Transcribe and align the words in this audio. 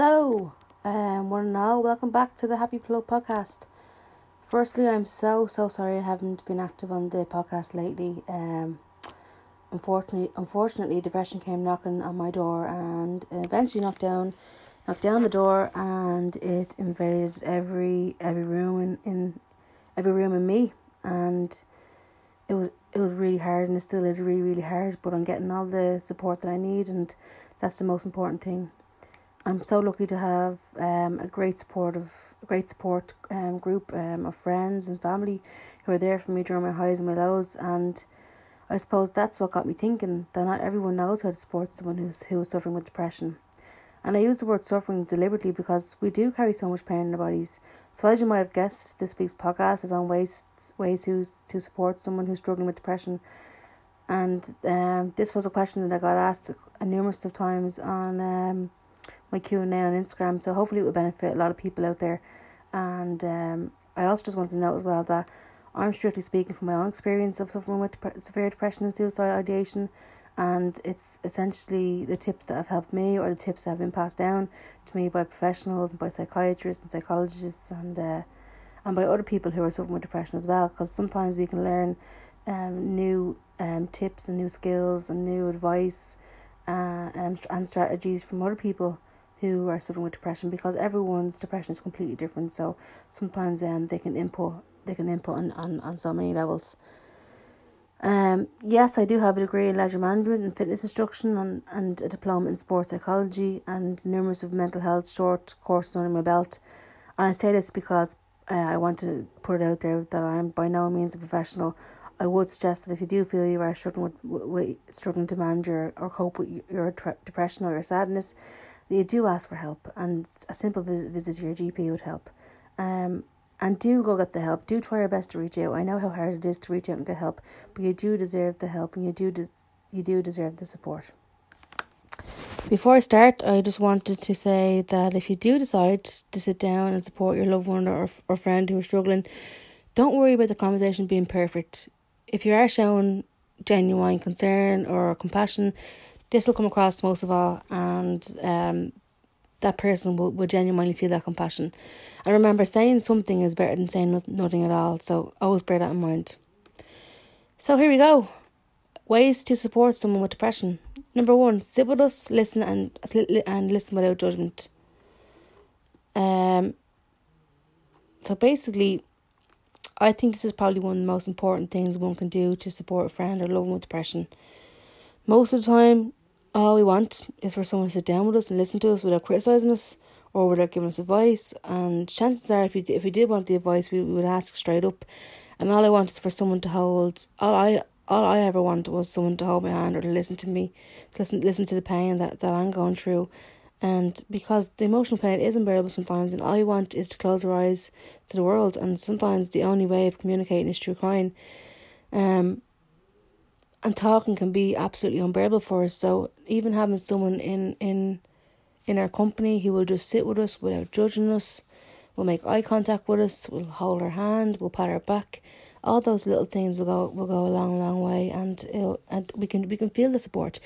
Hello, 0.00 0.52
um, 0.84 1.28
one 1.28 1.52
and. 1.52 1.80
Welcome 1.80 2.10
back 2.10 2.36
to 2.36 2.46
the 2.46 2.58
Happy 2.58 2.78
Plug 2.78 3.08
podcast. 3.08 3.66
Firstly, 4.46 4.86
I'm 4.86 5.04
so 5.04 5.48
so 5.48 5.66
sorry 5.66 5.96
I 5.96 6.02
haven't 6.02 6.44
been 6.44 6.60
active 6.60 6.92
on 6.92 7.08
the 7.08 7.24
podcast 7.24 7.74
lately. 7.74 8.22
Um, 8.28 8.78
unfortunately, 9.72 10.30
unfortunately, 10.36 11.00
depression 11.00 11.40
came 11.40 11.64
knocking 11.64 12.00
on 12.00 12.16
my 12.16 12.30
door 12.30 12.64
and 12.64 13.26
eventually 13.32 13.82
knocked 13.82 14.02
down, 14.02 14.34
knocked 14.86 15.00
down 15.00 15.24
the 15.24 15.28
door, 15.28 15.72
and 15.74 16.36
it 16.36 16.76
invaded 16.78 17.42
every 17.42 18.14
every 18.20 18.44
room 18.44 18.80
in, 18.80 18.98
in 19.04 19.40
every 19.96 20.12
room 20.12 20.32
in 20.32 20.46
me, 20.46 20.74
and 21.02 21.60
it 22.48 22.54
was 22.54 22.70
it 22.92 23.00
was 23.00 23.12
really 23.12 23.38
hard, 23.38 23.66
and 23.68 23.76
it 23.76 23.80
still 23.80 24.04
is 24.04 24.20
really 24.20 24.42
really 24.42 24.62
hard. 24.62 24.98
But 25.02 25.12
I'm 25.12 25.24
getting 25.24 25.50
all 25.50 25.66
the 25.66 25.98
support 25.98 26.42
that 26.42 26.50
I 26.50 26.56
need, 26.56 26.86
and 26.86 27.12
that's 27.58 27.78
the 27.78 27.84
most 27.84 28.06
important 28.06 28.42
thing. 28.42 28.70
I'm 29.48 29.62
so 29.62 29.78
lucky 29.78 30.06
to 30.08 30.18
have 30.18 30.58
um, 30.78 31.20
a 31.20 31.26
great 31.26 31.56
supportive, 31.56 32.34
great 32.46 32.68
support 32.68 33.14
um, 33.30 33.58
group 33.58 33.94
um, 33.94 34.26
of 34.26 34.36
friends 34.36 34.88
and 34.88 35.00
family 35.00 35.40
who 35.84 35.92
are 35.92 35.98
there 35.98 36.18
for 36.18 36.32
me 36.32 36.42
during 36.42 36.64
my 36.64 36.72
highs 36.72 36.98
and 36.98 37.08
my 37.08 37.14
lows. 37.14 37.56
And 37.56 38.04
I 38.68 38.76
suppose 38.76 39.10
that's 39.10 39.40
what 39.40 39.52
got 39.52 39.64
me 39.64 39.72
thinking 39.72 40.26
that 40.34 40.44
not 40.44 40.60
everyone 40.60 40.96
knows 40.96 41.22
how 41.22 41.30
to 41.30 41.36
support 41.36 41.72
someone 41.72 41.96
who's 41.96 42.24
who 42.24 42.42
is 42.42 42.50
suffering 42.50 42.74
with 42.74 42.84
depression. 42.84 43.38
And 44.04 44.18
I 44.18 44.20
use 44.20 44.36
the 44.36 44.44
word 44.44 44.66
suffering 44.66 45.04
deliberately 45.04 45.50
because 45.50 45.96
we 45.98 46.10
do 46.10 46.30
carry 46.30 46.52
so 46.52 46.68
much 46.68 46.84
pain 46.84 47.06
in 47.06 47.12
our 47.12 47.18
bodies. 47.18 47.58
So 47.90 48.06
as 48.06 48.20
you 48.20 48.26
might 48.26 48.38
have 48.44 48.52
guessed, 48.52 48.98
this 48.98 49.18
week's 49.18 49.32
podcast 49.32 49.82
is 49.82 49.92
on 49.92 50.08
ways 50.08 50.44
ways 50.76 51.06
to 51.06 51.24
to 51.24 51.58
support 51.58 52.00
someone 52.00 52.26
who's 52.26 52.40
struggling 52.40 52.66
with 52.66 52.76
depression. 52.76 53.20
And 54.10 54.44
um, 54.64 55.14
this 55.16 55.34
was 55.34 55.46
a 55.46 55.50
question 55.50 55.88
that 55.88 55.96
I 55.96 55.98
got 55.98 56.18
asked 56.18 56.50
numerous 56.82 57.24
of 57.24 57.32
times 57.32 57.78
on 57.78 58.20
um, 58.20 58.70
my 59.30 59.38
Q 59.38 59.60
and 59.60 59.74
A 59.74 59.76
on 59.78 59.92
Instagram. 59.92 60.42
So 60.42 60.54
hopefully 60.54 60.80
it 60.80 60.84
will 60.84 60.92
benefit 60.92 61.34
a 61.34 61.38
lot 61.38 61.50
of 61.50 61.56
people 61.56 61.84
out 61.84 61.98
there. 61.98 62.20
And 62.72 63.22
um, 63.24 63.72
I 63.96 64.04
also 64.04 64.24
just 64.24 64.36
want 64.36 64.50
to 64.50 64.56
note 64.56 64.76
as 64.76 64.82
well 64.82 65.02
that 65.04 65.28
I'm 65.74 65.92
strictly 65.92 66.22
speaking 66.22 66.54
from 66.54 66.66
my 66.66 66.74
own 66.74 66.88
experience 66.88 67.40
of 67.40 67.50
suffering 67.50 67.80
with 67.80 68.00
dep- 68.00 68.20
severe 68.22 68.50
depression 68.50 68.84
and 68.84 68.94
suicide 68.94 69.30
ideation. 69.30 69.88
And 70.36 70.78
it's 70.84 71.18
essentially 71.24 72.04
the 72.04 72.16
tips 72.16 72.46
that 72.46 72.54
have 72.54 72.68
helped 72.68 72.92
me, 72.92 73.18
or 73.18 73.28
the 73.30 73.36
tips 73.36 73.64
that 73.64 73.70
have 73.70 73.78
been 73.80 73.90
passed 73.90 74.18
down 74.18 74.48
to 74.86 74.96
me 74.96 75.08
by 75.08 75.24
professionals 75.24 75.90
and 75.90 75.98
by 75.98 76.08
psychiatrists 76.08 76.82
and 76.82 76.92
psychologists, 76.92 77.72
and 77.72 77.98
uh, 77.98 78.22
and 78.84 78.94
by 78.94 79.02
other 79.02 79.24
people 79.24 79.50
who 79.50 79.62
are 79.64 79.70
suffering 79.70 79.94
with 79.94 80.02
depression 80.02 80.38
as 80.38 80.46
well. 80.46 80.68
Because 80.68 80.92
sometimes 80.92 81.36
we 81.36 81.48
can 81.48 81.64
learn 81.64 81.96
um, 82.46 82.94
new 82.94 83.36
um, 83.58 83.88
tips 83.88 84.28
and 84.28 84.38
new 84.38 84.48
skills 84.48 85.10
and 85.10 85.24
new 85.24 85.48
advice 85.48 86.16
uh, 86.68 87.10
um, 87.14 87.36
and 87.50 87.68
strategies 87.68 88.22
from 88.22 88.40
other 88.40 88.54
people 88.54 88.98
who 89.40 89.68
are 89.68 89.80
suffering 89.80 90.04
with 90.04 90.12
depression 90.12 90.50
because 90.50 90.74
everyone's 90.76 91.38
depression 91.38 91.72
is 91.72 91.80
completely 91.80 92.16
different. 92.16 92.52
So 92.52 92.76
sometimes 93.10 93.62
um 93.62 93.86
they 93.88 93.98
can 93.98 94.16
input 94.16 94.64
they 94.84 94.94
can 94.94 95.08
input 95.08 95.36
on, 95.36 95.52
on, 95.52 95.80
on 95.80 95.96
so 95.98 96.12
many 96.12 96.34
levels. 96.34 96.76
Um 98.00 98.48
yes, 98.62 98.98
I 98.98 99.04
do 99.04 99.18
have 99.20 99.36
a 99.36 99.40
degree 99.40 99.68
in 99.68 99.76
leisure 99.76 99.98
management 99.98 100.44
and 100.44 100.56
fitness 100.56 100.82
instruction 100.82 101.36
and, 101.36 101.62
and 101.70 102.00
a 102.00 102.08
diploma 102.08 102.48
in 102.48 102.56
sports 102.56 102.90
psychology 102.90 103.62
and 103.66 104.00
numerous 104.04 104.42
of 104.42 104.52
mental 104.52 104.80
health 104.80 105.08
short 105.08 105.54
courses 105.62 105.96
under 105.96 106.08
my 106.08 106.22
belt. 106.22 106.58
And 107.16 107.28
I 107.28 107.32
say 107.32 107.52
this 107.52 107.70
because 107.70 108.16
uh, 108.50 108.54
I 108.54 108.76
want 108.76 108.98
to 109.00 109.26
put 109.42 109.60
it 109.60 109.64
out 109.64 109.80
there 109.80 110.06
that 110.10 110.22
I'm 110.22 110.48
by 110.48 110.68
no 110.68 110.88
means 110.88 111.14
a 111.14 111.18
professional. 111.18 111.76
I 112.20 112.26
would 112.26 112.48
suggest 112.48 112.86
that 112.86 112.92
if 112.92 113.00
you 113.00 113.06
do 113.06 113.24
feel 113.24 113.46
you 113.46 113.60
are 113.60 113.74
struggling 113.74 114.12
with, 114.24 114.44
with 114.44 114.76
struggling 114.90 115.26
to 115.28 115.36
manage 115.36 115.68
your, 115.68 115.92
or 115.96 116.10
cope 116.10 116.38
with 116.38 116.62
your 116.70 116.90
depression 117.24 117.66
or 117.66 117.72
your 117.72 117.82
sadness, 117.82 118.34
you 118.88 119.04
do 119.04 119.26
ask 119.26 119.48
for 119.48 119.56
help, 119.56 119.92
and 119.96 120.26
a 120.48 120.54
simple 120.54 120.82
visit, 120.82 121.10
visit 121.10 121.36
to 121.36 121.42
your 121.42 121.54
GP 121.54 121.90
would 121.90 122.00
help. 122.00 122.30
Um, 122.78 123.24
and 123.60 123.78
do 123.78 124.02
go 124.02 124.16
get 124.16 124.32
the 124.32 124.40
help. 124.40 124.66
Do 124.66 124.80
try 124.80 125.00
your 125.00 125.08
best 125.08 125.32
to 125.32 125.38
reach 125.38 125.58
out. 125.58 125.74
I 125.74 125.82
know 125.82 125.98
how 125.98 126.10
hard 126.10 126.34
it 126.34 126.44
is 126.44 126.58
to 126.60 126.72
reach 126.72 126.88
out 126.88 126.98
and 126.98 127.06
get 127.06 127.16
help, 127.16 127.40
but 127.74 127.82
you 127.82 127.92
do 127.92 128.16
deserve 128.16 128.58
the 128.60 128.68
help, 128.68 128.96
and 128.96 129.04
you 129.04 129.12
do 129.12 129.30
des- 129.30 129.64
you 129.90 130.02
do 130.02 130.22
deserve 130.22 130.56
the 130.56 130.64
support. 130.64 131.10
Before 132.68 132.94
I 132.94 133.00
start, 133.00 133.42
I 133.44 133.62
just 133.62 133.80
wanted 133.80 134.20
to 134.20 134.34
say 134.34 134.84
that 134.88 135.14
if 135.14 135.30
you 135.30 135.36
do 135.36 135.58
decide 135.58 136.04
to 136.04 136.40
sit 136.40 136.58
down 136.58 136.92
and 136.92 137.02
support 137.02 137.36
your 137.36 137.46
loved 137.46 137.66
one 137.66 137.88
or, 137.88 138.08
or 138.28 138.36
friend 138.36 138.68
who 138.68 138.78
is 138.78 138.84
struggling, 138.84 139.24
don't 139.94 140.16
worry 140.16 140.34
about 140.34 140.48
the 140.48 140.54
conversation 140.54 141.06
being 141.06 141.24
perfect. 141.24 141.88
If 142.26 142.44
you 142.44 142.52
are 142.52 142.68
showing 142.68 143.24
genuine 143.64 144.18
concern 144.18 144.84
or 144.84 145.14
compassion, 145.14 145.72
this 146.30 146.46
will 146.46 146.54
come 146.54 146.66
across 146.66 147.02
most 147.02 147.22
of 147.22 147.30
all, 147.30 147.62
and 147.70 148.36
um, 148.42 148.92
that 149.60 149.78
person 149.78 150.16
will, 150.16 150.30
will 150.30 150.46
genuinely 150.46 150.92
feel 150.92 151.10
that 151.10 151.24
compassion. 151.24 151.72
And 152.24 152.32
remember, 152.32 152.64
saying 152.64 153.00
something 153.00 153.42
is 153.42 153.54
better 153.54 153.76
than 153.76 153.88
saying 153.88 154.22
nothing 154.26 154.64
at 154.64 154.70
all, 154.70 154.98
so 154.98 155.32
always 155.40 155.62
bear 155.62 155.78
that 155.78 155.90
in 155.90 156.00
mind. 156.00 156.36
So 157.56 157.76
here 157.76 157.90
we 157.90 157.96
go. 157.96 158.28
Ways 159.06 159.42
to 159.44 159.56
support 159.56 159.96
someone 159.96 160.20
with 160.20 160.32
depression. 160.32 160.78
Number 161.14 161.34
one, 161.34 161.62
sit 161.62 161.86
with 161.86 162.00
us, 162.00 162.30
listen, 162.30 162.62
and 162.62 162.98
and 163.46 163.70
listen 163.70 163.96
without 163.96 164.18
judgment. 164.18 164.68
Um. 166.14 166.74
So 168.20 168.34
basically, 168.34 169.04
I 169.98 170.12
think 170.12 170.34
this 170.34 170.44
is 170.44 170.52
probably 170.52 170.80
one 170.80 170.96
of 170.96 171.02
the 171.02 171.06
most 171.06 171.26
important 171.26 171.70
things 171.70 171.96
one 171.96 172.14
can 172.14 172.28
do 172.28 172.54
to 172.56 172.70
support 172.70 173.06
a 173.06 173.08
friend 173.08 173.40
or 173.40 173.46
loved 173.46 173.66
one 173.66 173.72
with 173.72 173.82
depression. 173.82 174.26
Most 175.26 175.52
of 175.52 175.60
the 175.60 175.66
time, 175.66 176.12
all 176.58 176.74
we 176.74 176.82
want 176.82 177.32
is 177.40 177.54
for 177.54 177.62
someone 177.62 177.88
to 177.88 177.94
sit 177.94 178.04
down 178.04 178.26
with 178.26 178.34
us 178.34 178.50
and 178.50 178.58
listen 178.58 178.80
to 178.80 178.90
us 178.90 179.04
without 179.04 179.22
criticizing 179.22 179.70
us 179.70 179.96
or 180.32 180.48
without 180.48 180.72
giving 180.72 180.88
us 180.88 180.98
advice. 180.98 181.54
And 181.62 182.08
chances 182.08 182.50
are, 182.50 182.64
if 182.64 182.74
we 182.74 182.80
if 182.80 183.04
we 183.04 183.10
did 183.10 183.28
want 183.28 183.46
the 183.46 183.54
advice, 183.54 183.92
we, 183.92 184.02
we 184.02 184.14
would 184.14 184.24
ask 184.24 184.56
straight 184.56 184.84
up. 184.84 185.04
And 185.60 185.70
all 185.70 185.84
I 185.84 185.88
want 185.88 186.10
is 186.10 186.18
for 186.18 186.30
someone 186.30 186.60
to 186.62 186.68
hold. 186.70 187.26
All 187.38 187.54
I 187.54 187.82
all 188.08 188.24
I 188.24 188.40
ever 188.40 188.60
wanted 188.60 188.88
was 188.90 189.08
someone 189.08 189.36
to 189.36 189.44
hold 189.44 189.62
my 189.62 189.70
hand 189.70 189.96
or 189.96 190.00
to 190.00 190.08
listen 190.08 190.36
to 190.36 190.48
me, 190.48 190.72
to 191.12 191.18
listen 191.20 191.40
listen 191.42 191.66
to 191.66 191.76
the 191.76 191.82
pain 191.82 192.16
that, 192.18 192.40
that 192.40 192.52
I'm 192.52 192.72
going 192.72 192.96
through. 192.96 193.30
And 193.80 194.20
because 194.28 194.70
the 194.78 194.84
emotional 194.84 195.18
pain 195.18 195.40
is 195.40 195.54
unbearable 195.54 195.90
sometimes, 195.90 196.32
and 196.32 196.42
all 196.42 196.54
I 196.54 196.64
want 196.64 196.92
is 196.92 197.08
to 197.10 197.18
close 197.18 197.44
our 197.44 197.52
eyes 197.52 197.92
to 198.28 198.36
the 198.36 198.42
world. 198.42 198.76
And 198.76 198.98
sometimes 198.98 199.50
the 199.50 199.62
only 199.62 199.86
way 199.86 200.08
of 200.08 200.18
communicating 200.18 200.68
is 200.68 200.80
through 200.80 200.96
crying. 200.96 201.32
Um, 202.12 202.62
and 203.82 203.96
talking 203.96 204.36
can 204.36 204.52
be 204.52 204.76
absolutely 204.76 205.20
unbearable 205.20 205.60
for 205.60 205.84
us. 205.84 205.94
So 205.94 206.30
even 206.46 206.72
having 206.72 206.98
someone 206.98 207.40
in 207.40 207.76
in 207.80 208.20
in 208.86 208.98
our 208.98 209.08
company 209.08 209.60
who 209.60 209.72
will 209.72 209.84
just 209.84 210.08
sit 210.08 210.26
with 210.26 210.38
us 210.38 210.62
without 210.62 210.92
judging 210.92 211.30
us, 211.30 211.62
will 212.16 212.24
make 212.24 212.46
eye 212.46 212.62
contact 212.62 213.08
with 213.08 213.20
us, 213.20 213.48
will 213.48 213.64
hold 213.64 214.02
our 214.02 214.10
hand, 214.10 214.56
will 214.58 214.70
pat 214.70 214.88
our 214.88 214.98
back, 214.98 215.42
all 215.84 216.00
those 216.00 216.26
little 216.26 216.44
things 216.44 216.78
will 216.78 216.86
go 216.86 217.08
will 217.08 217.26
go 217.26 217.46
a 217.46 217.48
long 217.48 217.78
long 217.78 218.00
way, 218.00 218.30
and 218.30 218.64
it'll 218.72 219.00
and 219.08 219.30
we 219.36 219.46
can 219.46 219.68
we 219.68 219.76
can 219.76 219.90
feel 219.90 220.10
the 220.10 220.18
support. 220.18 220.60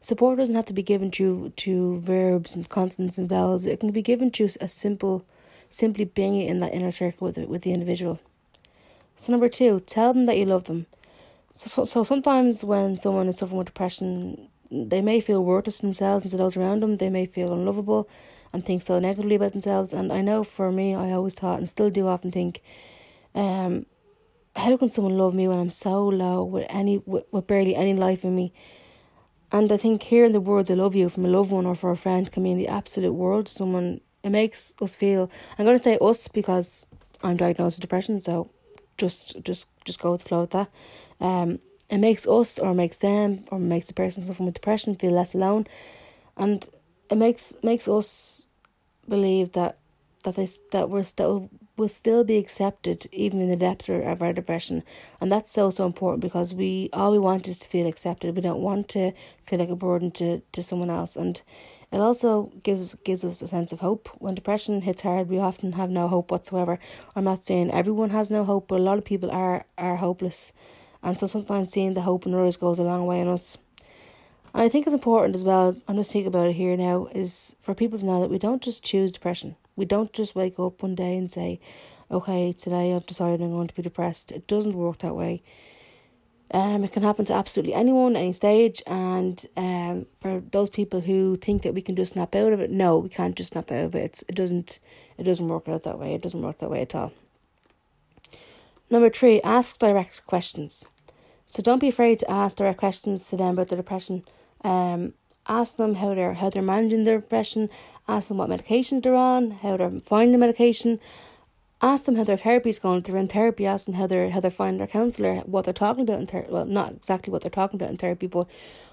Support 0.00 0.38
doesn't 0.38 0.54
have 0.54 0.66
to 0.66 0.74
be 0.74 0.82
given 0.82 1.10
through 1.10 1.54
to 1.56 1.98
verbs 2.00 2.54
and 2.54 2.68
consonants 2.68 3.16
and 3.16 3.26
vowels. 3.26 3.64
It 3.64 3.80
can 3.80 3.90
be 3.90 4.02
given 4.02 4.30
through 4.30 4.50
a 4.60 4.68
simple, 4.68 5.24
simply 5.70 6.04
being 6.04 6.34
in 6.34 6.60
that 6.60 6.74
inner 6.74 6.90
circle 6.90 7.24
with 7.26 7.36
the, 7.36 7.46
with 7.46 7.62
the 7.62 7.72
individual. 7.72 8.20
So 9.16 9.32
number 9.32 9.48
two, 9.48 9.80
tell 9.80 10.12
them 10.12 10.26
that 10.26 10.36
you 10.36 10.44
love 10.44 10.64
them. 10.64 10.84
So, 11.54 11.84
so 11.84 12.02
sometimes 12.02 12.64
when 12.64 12.96
someone 12.96 13.28
is 13.28 13.38
suffering 13.38 13.58
with 13.58 13.68
depression, 13.68 14.48
they 14.72 15.00
may 15.00 15.20
feel 15.20 15.44
worthless 15.44 15.76
to 15.76 15.82
themselves 15.82 16.24
and 16.24 16.30
to 16.32 16.36
those 16.36 16.56
around 16.56 16.80
them. 16.80 16.96
They 16.96 17.10
may 17.10 17.26
feel 17.26 17.52
unlovable 17.52 18.08
and 18.52 18.64
think 18.64 18.82
so 18.82 18.98
negatively 18.98 19.36
about 19.36 19.52
themselves. 19.52 19.92
And 19.92 20.12
I 20.12 20.20
know 20.20 20.42
for 20.42 20.72
me, 20.72 20.96
I 20.96 21.12
always 21.12 21.34
thought 21.34 21.58
and 21.58 21.68
still 21.68 21.90
do 21.90 22.08
often 22.08 22.32
think, 22.32 22.60
um, 23.36 23.86
how 24.56 24.76
can 24.76 24.88
someone 24.88 25.16
love 25.16 25.32
me 25.34 25.46
when 25.46 25.58
I'm 25.58 25.70
so 25.70 26.06
low 26.08 26.42
with 26.44 26.66
any 26.68 26.98
with, 26.98 27.24
with 27.30 27.46
barely 27.46 27.76
any 27.76 27.94
life 27.94 28.24
in 28.24 28.34
me? 28.34 28.52
And 29.52 29.70
I 29.70 29.76
think 29.76 30.02
hearing 30.02 30.32
the 30.32 30.40
words 30.40 30.70
"I 30.70 30.74
love 30.74 30.96
you" 30.96 31.08
from 31.08 31.24
a 31.24 31.28
loved 31.28 31.52
one 31.52 31.66
or 31.66 31.76
for 31.76 31.90
a 31.92 31.96
friend 31.96 32.30
can 32.30 32.42
mean 32.42 32.58
the 32.58 32.68
absolute 32.68 33.12
world. 33.12 33.48
Someone 33.48 34.00
it 34.24 34.30
makes 34.30 34.74
us 34.80 34.96
feel. 34.96 35.30
I'm 35.56 35.64
going 35.64 35.76
to 35.76 35.82
say 35.82 35.98
us 36.00 36.26
because 36.28 36.86
I'm 37.22 37.36
diagnosed 37.36 37.78
with 37.78 37.82
depression, 37.82 38.18
so 38.20 38.50
just 38.96 39.42
just 39.44 39.68
just 39.84 40.00
go 40.00 40.12
with 40.12 40.22
the 40.22 40.28
flow 40.28 40.40
with 40.42 40.50
that. 40.50 40.70
Um, 41.24 41.58
it 41.88 41.98
makes 41.98 42.26
us 42.28 42.58
or 42.58 42.74
makes 42.74 42.98
them 42.98 43.44
or 43.50 43.58
makes 43.58 43.86
the 43.88 43.94
person 43.94 44.22
suffering 44.22 44.46
with 44.46 44.56
depression 44.56 44.94
feel 44.94 45.12
less 45.12 45.34
alone, 45.34 45.66
and 46.36 46.68
it 47.10 47.16
makes 47.16 47.56
makes 47.62 47.88
us 47.88 48.50
believe 49.08 49.52
that 49.52 49.78
that 50.24 50.36
they 50.36 50.48
that 50.72 50.90
we're 50.90 51.02
still 51.02 51.48
will 51.78 51.88
still 51.88 52.24
be 52.24 52.36
accepted 52.36 53.06
even 53.10 53.40
in 53.40 53.48
the 53.48 53.56
depths 53.56 53.88
of 53.88 54.20
our 54.22 54.34
depression, 54.34 54.82
and 55.20 55.32
that's 55.32 55.50
so 55.52 55.70
so 55.70 55.86
important 55.86 56.20
because 56.20 56.52
we 56.52 56.90
all 56.92 57.12
we 57.12 57.18
want 57.18 57.48
is 57.48 57.58
to 57.60 57.68
feel 57.68 57.86
accepted. 57.86 58.36
We 58.36 58.42
don't 58.42 58.60
want 58.60 58.88
to 58.90 59.12
feel 59.46 59.58
like 59.60 59.70
a 59.70 59.76
burden 59.76 60.10
to 60.12 60.42
to 60.52 60.62
someone 60.62 60.90
else, 60.90 61.16
and 61.16 61.40
it 61.90 62.00
also 62.00 62.52
gives 62.62 62.80
us 62.80 62.94
gives 63.02 63.24
us 63.24 63.40
a 63.40 63.46
sense 63.46 63.72
of 63.72 63.80
hope. 63.80 64.10
When 64.18 64.34
depression 64.34 64.82
hits 64.82 65.02
hard, 65.02 65.30
we 65.30 65.38
often 65.38 65.72
have 65.72 65.90
no 65.90 66.06
hope 66.08 66.30
whatsoever. 66.30 66.78
I'm 67.16 67.24
not 67.24 67.44
saying 67.44 67.70
everyone 67.70 68.10
has 68.10 68.30
no 68.30 68.44
hope, 68.44 68.68
but 68.68 68.80
a 68.80 68.82
lot 68.82 68.98
of 68.98 69.04
people 69.06 69.30
are 69.30 69.64
are 69.78 69.96
hopeless 69.96 70.52
and 71.04 71.16
so 71.16 71.28
sometimes 71.28 71.70
seeing 71.70 71.94
the 71.94 72.00
hope 72.00 72.26
in 72.26 72.34
others 72.34 72.56
goes 72.56 72.80
a 72.80 72.82
long 72.82 73.06
way 73.06 73.20
in 73.20 73.28
us. 73.28 73.58
And 74.54 74.62
I 74.62 74.68
think 74.68 74.86
it's 74.86 74.94
important 74.94 75.34
as 75.34 75.44
well, 75.44 75.76
I'm 75.86 75.96
just 75.96 76.10
thinking 76.10 76.28
about 76.28 76.48
it 76.48 76.54
here 76.54 76.76
now, 76.76 77.08
is 77.14 77.54
for 77.60 77.74
people 77.74 77.98
to 77.98 78.06
know 78.06 78.20
that 78.22 78.30
we 78.30 78.38
don't 78.38 78.62
just 78.62 78.82
choose 78.82 79.12
depression. 79.12 79.56
We 79.76 79.84
don't 79.84 80.12
just 80.12 80.34
wake 80.34 80.58
up 80.58 80.82
one 80.82 80.94
day 80.94 81.16
and 81.16 81.30
say, 81.30 81.60
okay, 82.10 82.52
today 82.52 82.94
I've 82.94 83.06
decided 83.06 83.42
I'm 83.42 83.50
going 83.50 83.68
to 83.68 83.74
be 83.74 83.82
depressed. 83.82 84.32
It 84.32 84.46
doesn't 84.46 84.74
work 84.74 84.98
that 85.00 85.14
way. 85.14 85.42
Um, 86.52 86.84
it 86.84 86.92
can 86.92 87.02
happen 87.02 87.24
to 87.26 87.34
absolutely 87.34 87.74
anyone, 87.74 88.14
any 88.14 88.32
stage, 88.32 88.80
and 88.86 89.44
um, 89.56 90.06
for 90.20 90.40
those 90.52 90.70
people 90.70 91.00
who 91.00 91.36
think 91.36 91.62
that 91.62 91.74
we 91.74 91.82
can 91.82 91.96
just 91.96 92.12
snap 92.12 92.34
out 92.34 92.52
of 92.52 92.60
it, 92.60 92.70
no, 92.70 92.96
we 92.98 93.08
can't 93.08 93.34
just 93.34 93.52
snap 93.52 93.72
out 93.72 93.86
of 93.86 93.94
it. 93.96 94.04
It's, 94.04 94.24
it 94.28 94.36
doesn't, 94.36 94.78
it 95.18 95.24
doesn't 95.24 95.48
work 95.48 95.68
out 95.68 95.82
that 95.82 95.98
way. 95.98 96.14
It 96.14 96.22
doesn't 96.22 96.42
work 96.42 96.58
that 96.58 96.70
way 96.70 96.82
at 96.82 96.94
all. 96.94 97.12
Number 98.88 99.10
three, 99.10 99.40
ask 99.42 99.78
direct 99.78 100.24
questions. 100.26 100.86
So 101.46 101.62
don't 101.62 101.80
be 101.80 101.88
afraid 101.88 102.18
to 102.20 102.30
ask 102.30 102.56
direct 102.56 102.78
questions 102.78 103.28
to 103.28 103.36
them 103.36 103.54
about 103.54 103.68
their 103.68 103.76
depression. 103.76 104.24
Um, 104.62 105.14
ask 105.46 105.76
them 105.76 105.96
how 105.96 106.14
they're 106.14 106.34
how 106.34 106.50
they're 106.50 106.62
managing 106.62 107.04
their 107.04 107.20
depression. 107.20 107.70
Ask 108.08 108.28
them 108.28 108.38
what 108.38 108.50
medications 108.50 109.02
they're 109.02 109.14
on, 109.14 109.50
how 109.50 109.76
they're 109.76 110.00
finding 110.00 110.32
the 110.32 110.38
medication, 110.38 111.00
ask 111.82 112.06
them 112.06 112.16
how 112.16 112.24
their 112.24 112.36
therapy 112.36 112.70
is 112.70 112.78
going. 112.78 112.98
If 112.98 113.04
they're 113.04 113.16
in 113.16 113.28
therapy, 113.28 113.66
ask 113.66 113.86
them 113.86 113.94
how 113.94 114.06
they're 114.06 114.30
how 114.30 114.40
they're 114.40 114.50
finding 114.50 114.78
their 114.78 114.86
counsellor, 114.86 115.36
what 115.40 115.64
they're 115.64 115.74
talking 115.74 116.02
about 116.02 116.20
in 116.20 116.26
therapy. 116.26 116.50
Well, 116.50 116.64
not 116.64 116.92
exactly 116.92 117.30
what 117.30 117.42
they're 117.42 117.50
talking 117.50 117.78
about 117.78 117.90
in 117.90 117.96
therapy, 117.96 118.26
but 118.26 118.48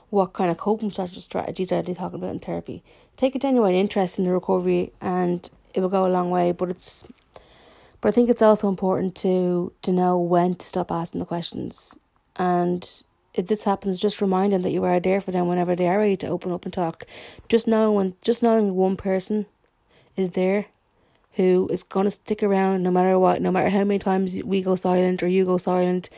what 0.09 0.33
kind 0.33 0.51
of 0.51 0.57
coping 0.57 0.91
strategies 0.91 1.71
are 1.71 1.81
they 1.81 1.93
talking 1.93 2.19
about 2.19 2.31
in 2.31 2.39
therapy. 2.39 2.83
Take 3.15 3.33
a 3.33 3.39
genuine 3.39 3.73
interest 3.73 4.19
in 4.19 4.25
the 4.25 4.31
recovery, 4.31 4.91
and 4.99 5.49
it 5.73 5.79
will 5.79 5.89
go 5.89 6.05
a 6.05 6.11
long 6.11 6.29
way. 6.29 6.51
But 6.51 6.69
it's, 6.69 7.05
but 8.01 8.09
I 8.09 8.11
think 8.11 8.29
it's 8.29 8.41
also 8.41 8.67
important 8.67 9.15
to 9.17 9.71
to 9.83 9.91
know 9.91 10.19
when 10.19 10.55
to 10.55 10.65
stop 10.65 10.91
asking 10.91 11.19
the 11.19 11.25
questions, 11.25 11.95
and 12.35 13.03
if 13.33 13.47
this 13.47 13.63
happens, 13.63 13.99
just 13.99 14.21
remind 14.21 14.53
them 14.53 14.61
that 14.63 14.71
you 14.71 14.83
are 14.83 14.99
there 14.99 15.21
for 15.21 15.31
them 15.31 15.47
whenever 15.47 15.75
they 15.75 15.87
are 15.87 15.99
ready 15.99 16.17
to 16.17 16.27
open 16.27 16.51
up 16.51 16.65
and 16.65 16.73
talk. 16.73 17.05
Just 17.47 17.67
knowing 17.67 17.95
when, 17.95 18.15
just 18.23 18.43
knowing 18.43 18.75
one 18.75 18.95
person 18.95 19.45
is 20.17 20.31
there 20.31 20.67
who 21.35 21.69
is 21.71 21.83
to 21.83 22.11
stick 22.11 22.43
around 22.43 22.83
no 22.83 22.91
matter 22.91 23.17
what, 23.17 23.41
no 23.41 23.51
matter 23.51 23.69
how 23.69 23.83
many 23.85 23.99
times 23.99 24.41
we 24.43 24.61
go 24.61 24.75
silent 24.75 25.23
or 25.23 25.27
you 25.27 25.45
go 25.45 25.57
silent, 25.57 26.09